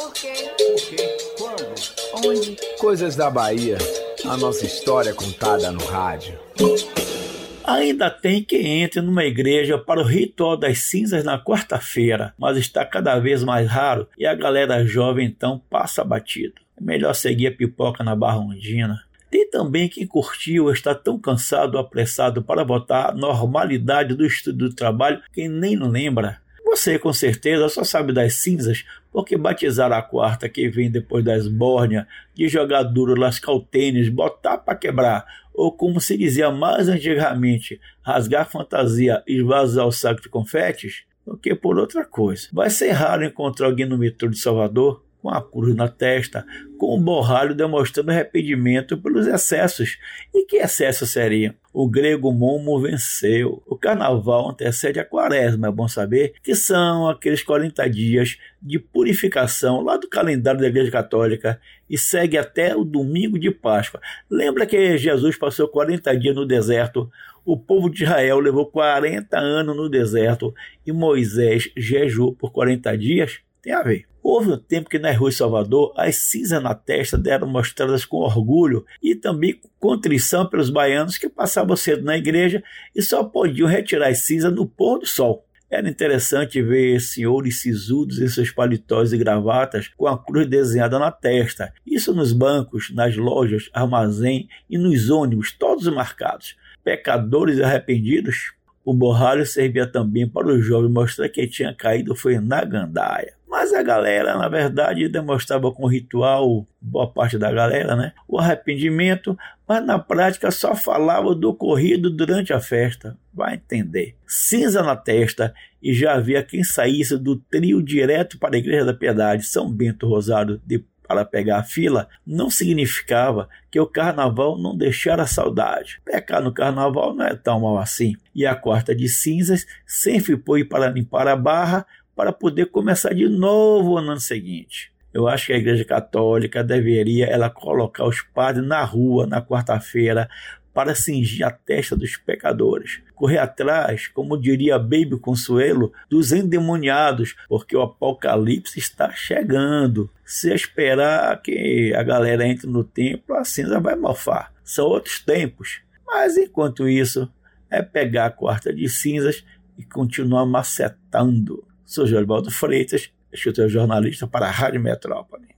Por 0.00 0.14
quê? 0.14 0.32
Por 0.56 0.88
quê? 0.88 1.18
Quando? 1.36 2.26
Onde? 2.26 2.56
Coisas 2.78 3.16
da 3.16 3.28
Bahia. 3.28 3.76
A 4.24 4.34
nossa 4.34 4.64
história 4.64 5.12
contada 5.12 5.70
no 5.70 5.84
rádio. 5.84 6.38
Ainda 7.62 8.08
tem 8.08 8.42
quem 8.42 8.82
entre 8.82 9.02
numa 9.02 9.26
igreja 9.26 9.76
para 9.76 10.00
o 10.00 10.04
ritual 10.04 10.56
das 10.56 10.84
cinzas 10.84 11.22
na 11.22 11.38
quarta-feira, 11.38 12.32
mas 12.38 12.56
está 12.56 12.82
cada 12.82 13.18
vez 13.18 13.44
mais 13.44 13.68
raro 13.68 14.08
e 14.16 14.24
a 14.24 14.34
galera 14.34 14.86
jovem 14.86 15.26
então 15.26 15.60
passa 15.68 16.02
batido. 16.02 16.54
É 16.80 16.82
melhor 16.82 17.14
seguir 17.14 17.48
a 17.48 17.52
pipoca 17.52 18.02
na 18.02 18.16
barra 18.16 18.38
ondina. 18.38 19.02
Tem 19.30 19.50
também 19.50 19.86
quem 19.86 20.06
curtiu 20.06 20.64
ou 20.64 20.72
está 20.72 20.94
tão 20.94 21.18
cansado 21.18 21.74
ou 21.74 21.80
apressado 21.80 22.42
para 22.42 22.64
botar 22.64 23.10
a 23.10 23.14
normalidade 23.14 24.14
do 24.14 24.24
estudo 24.24 24.70
do 24.70 24.74
trabalho 24.74 25.20
que 25.30 25.46
nem 25.46 25.76
lembra. 25.76 26.40
Você 26.70 27.00
com 27.00 27.12
certeza 27.12 27.68
só 27.68 27.82
sabe 27.82 28.12
das 28.12 28.34
cinzas 28.34 28.84
porque 29.10 29.36
batizar 29.36 29.90
a 29.90 30.00
quarta 30.00 30.48
que 30.48 30.68
vem 30.68 30.88
depois 30.88 31.24
das 31.24 31.48
bórnias, 31.48 32.06
de 32.32 32.48
jogar 32.48 32.84
duro, 32.84 33.18
lascar 33.18 33.50
o 33.52 33.60
tênis, 33.60 34.08
botar 34.08 34.56
para 34.56 34.78
quebrar, 34.78 35.26
ou 35.52 35.72
como 35.72 36.00
se 36.00 36.16
dizia 36.16 36.48
mais 36.52 36.88
antigamente, 36.88 37.80
rasgar 38.02 38.48
fantasia 38.48 39.20
e 39.26 39.38
esvaziar 39.38 39.84
o 39.84 39.90
saco 39.90 40.22
de 40.22 40.28
confetes, 40.28 41.02
do 41.26 41.36
que 41.36 41.56
por 41.56 41.76
outra 41.76 42.04
coisa. 42.04 42.46
Vai 42.52 42.70
ser 42.70 42.92
raro 42.92 43.24
encontrar 43.24 43.66
alguém 43.66 43.86
no 43.86 43.98
metrô 43.98 44.28
de 44.28 44.38
Salvador 44.38 45.04
com 45.20 45.28
a 45.28 45.42
cruz 45.42 45.74
na 45.74 45.88
testa, 45.88 46.44
com 46.78 46.96
um 46.96 47.02
borralho 47.02 47.54
demonstrando 47.54 48.10
arrependimento 48.10 48.96
pelos 48.96 49.26
excessos. 49.26 49.98
E 50.34 50.46
que 50.46 50.56
excessos 50.56 51.10
seriam? 51.10 51.54
O 51.72 51.88
grego 51.88 52.32
Momo 52.32 52.80
venceu. 52.80 53.62
O 53.66 53.76
carnaval 53.76 54.50
antecede 54.50 54.98
a 54.98 55.04
quaresma, 55.04 55.68
é 55.68 55.70
bom 55.70 55.86
saber, 55.86 56.34
que 56.42 56.54
são 56.54 57.08
aqueles 57.08 57.42
40 57.42 57.88
dias 57.88 58.38
de 58.60 58.78
purificação 58.78 59.80
lá 59.80 59.96
do 59.96 60.08
calendário 60.08 60.60
da 60.60 60.66
Igreja 60.66 60.90
Católica 60.90 61.60
e 61.88 61.96
segue 61.96 62.36
até 62.36 62.74
o 62.74 62.84
domingo 62.84 63.38
de 63.38 63.50
Páscoa. 63.50 64.00
Lembra 64.28 64.66
que 64.66 64.98
Jesus 64.98 65.36
passou 65.36 65.68
40 65.68 66.16
dias 66.16 66.34
no 66.34 66.46
deserto? 66.46 67.10
O 67.44 67.56
povo 67.56 67.88
de 67.88 68.02
Israel 68.02 68.40
levou 68.40 68.66
40 68.66 69.38
anos 69.38 69.76
no 69.76 69.88
deserto 69.88 70.52
e 70.86 70.92
Moisés 70.92 71.70
jejuou 71.76 72.34
por 72.34 72.50
40 72.52 72.96
dias? 72.98 73.40
Tem 73.62 73.72
a 73.72 73.82
ver. 73.82 74.09
Houve 74.22 74.52
um 74.52 74.58
tempo 74.58 74.90
que 74.90 74.98
nas 74.98 75.16
ruas 75.16 75.36
Salvador 75.36 75.92
as 75.96 76.16
cinzas 76.16 76.62
na 76.62 76.74
testa 76.74 77.20
eram 77.26 77.48
mostradas 77.48 78.04
com 78.04 78.18
orgulho 78.18 78.84
e 79.02 79.14
também 79.14 79.54
com 79.54 79.68
contrição 79.78 80.46
pelos 80.46 80.68
baianos 80.68 81.16
que 81.16 81.28
passavam 81.28 81.74
cedo 81.74 82.04
na 82.04 82.16
igreja 82.16 82.62
e 82.94 83.00
só 83.02 83.24
podiam 83.24 83.68
retirar 83.68 84.08
as 84.08 84.26
cinzas 84.26 84.52
no 84.52 84.66
pôr 84.66 84.98
do 84.98 85.06
sol. 85.06 85.44
Era 85.70 85.88
interessante 85.88 86.60
ver 86.60 87.00
senhores 87.00 87.62
sisudos 87.62 88.18
em 88.18 88.26
seus 88.28 88.50
paletós 88.50 89.12
e 89.12 89.18
gravatas 89.18 89.86
com 89.86 90.08
a 90.08 90.18
cruz 90.18 90.48
desenhada 90.48 90.98
na 90.98 91.12
testa. 91.12 91.72
Isso 91.86 92.12
nos 92.12 92.32
bancos, 92.32 92.92
nas 92.92 93.16
lojas, 93.16 93.70
armazém 93.72 94.48
e 94.68 94.76
nos 94.76 95.08
ônibus, 95.10 95.52
todos 95.52 95.86
marcados. 95.86 96.56
Pecadores 96.82 97.60
arrependidos. 97.60 98.52
O 98.84 98.92
borralho 98.92 99.46
servia 99.46 99.86
também 99.86 100.28
para 100.28 100.48
o 100.48 100.60
jovem 100.60 100.90
mostrar 100.90 101.28
que 101.28 101.46
tinha 101.46 101.72
caído 101.72 102.16
foi 102.16 102.40
na 102.40 102.64
gandaia. 102.64 103.34
Mas 103.50 103.74
a 103.74 103.82
galera, 103.82 104.38
na 104.38 104.48
verdade, 104.48 105.08
demonstrava 105.08 105.72
com 105.72 105.88
ritual, 105.88 106.64
boa 106.80 107.12
parte 107.12 107.36
da 107.36 107.50
galera, 107.50 107.96
né? 107.96 108.12
O 108.28 108.38
arrependimento, 108.38 109.36
mas 109.66 109.84
na 109.84 109.98
prática 109.98 110.52
só 110.52 110.76
falava 110.76 111.34
do 111.34 111.50
ocorrido 111.50 112.08
durante 112.08 112.52
a 112.52 112.60
festa. 112.60 113.18
Vai 113.34 113.54
entender. 113.54 114.14
Cinza 114.24 114.84
na 114.84 114.94
testa 114.94 115.52
e 115.82 115.92
já 115.92 116.14
havia 116.14 116.44
quem 116.44 116.62
saísse 116.62 117.18
do 117.18 117.34
trio 117.34 117.82
direto 117.82 118.38
para 118.38 118.54
a 118.54 118.58
Igreja 118.58 118.84
da 118.84 118.94
Piedade, 118.94 119.42
São 119.42 119.68
Bento 119.68 120.06
Rosário, 120.06 120.60
de 120.64 120.84
para 121.10 121.24
pegar 121.24 121.58
a 121.58 121.64
fila, 121.64 122.08
não 122.24 122.48
significava 122.48 123.48
que 123.68 123.80
o 123.80 123.86
carnaval 123.86 124.56
não 124.56 124.78
deixara 124.78 125.26
saudade. 125.26 126.00
Pecar 126.04 126.40
no 126.40 126.54
carnaval 126.54 127.12
não 127.12 127.26
é 127.26 127.34
tão 127.34 127.58
mal 127.58 127.78
assim. 127.78 128.14
E 128.32 128.46
a 128.46 128.54
quarta 128.54 128.94
de 128.94 129.08
cinzas 129.08 129.66
sempre 129.84 130.40
foi 130.46 130.62
para 130.62 130.88
limpar 130.88 131.26
a 131.26 131.34
barra, 131.34 131.84
para 132.20 132.34
poder 132.34 132.66
começar 132.66 133.14
de 133.14 133.26
novo 133.30 133.98
no 133.98 134.10
ano 134.10 134.20
seguinte. 134.20 134.92
Eu 135.10 135.26
acho 135.26 135.46
que 135.46 135.54
a 135.54 135.56
Igreja 135.56 135.86
Católica 135.86 136.62
deveria 136.62 137.24
ela 137.24 137.48
colocar 137.48 138.04
os 138.04 138.20
padres 138.20 138.62
na 138.62 138.84
rua 138.84 139.26
na 139.26 139.40
quarta-feira 139.40 140.28
para 140.74 140.94
cingir 140.94 141.46
a 141.46 141.50
testa 141.50 141.96
dos 141.96 142.18
pecadores, 142.18 143.00
correr 143.14 143.38
atrás, 143.38 144.06
como 144.08 144.36
diria 144.36 144.78
Baby 144.78 145.18
Consuelo, 145.18 145.94
dos 146.10 146.30
endemoniados, 146.30 147.34
porque 147.48 147.74
o 147.74 147.80
apocalipse 147.80 148.78
está 148.78 149.10
chegando. 149.12 150.10
Se 150.22 150.52
esperar 150.52 151.40
que 151.40 151.94
a 151.94 152.02
galera 152.02 152.46
entre 152.46 152.66
no 152.66 152.84
templo, 152.84 153.34
a 153.34 153.46
cinza 153.46 153.80
vai 153.80 153.96
mofar. 153.96 154.52
São 154.62 154.84
outros 154.84 155.20
tempos. 155.20 155.80
Mas 156.06 156.36
enquanto 156.36 156.86
isso, 156.86 157.32
é 157.70 157.80
pegar 157.80 158.26
a 158.26 158.30
quarta 158.30 158.70
de 158.74 158.90
cinzas 158.90 159.42
e 159.78 159.82
continuar 159.82 160.44
macetando. 160.44 161.69
Sou 161.90 162.06
Joribaldo 162.06 162.52
Freitas, 162.52 163.10
escritor 163.32 163.68
jornalista 163.68 164.24
para 164.24 164.46
a 164.46 164.50
Rádio 164.52 164.80
Metrópole. 164.80 165.48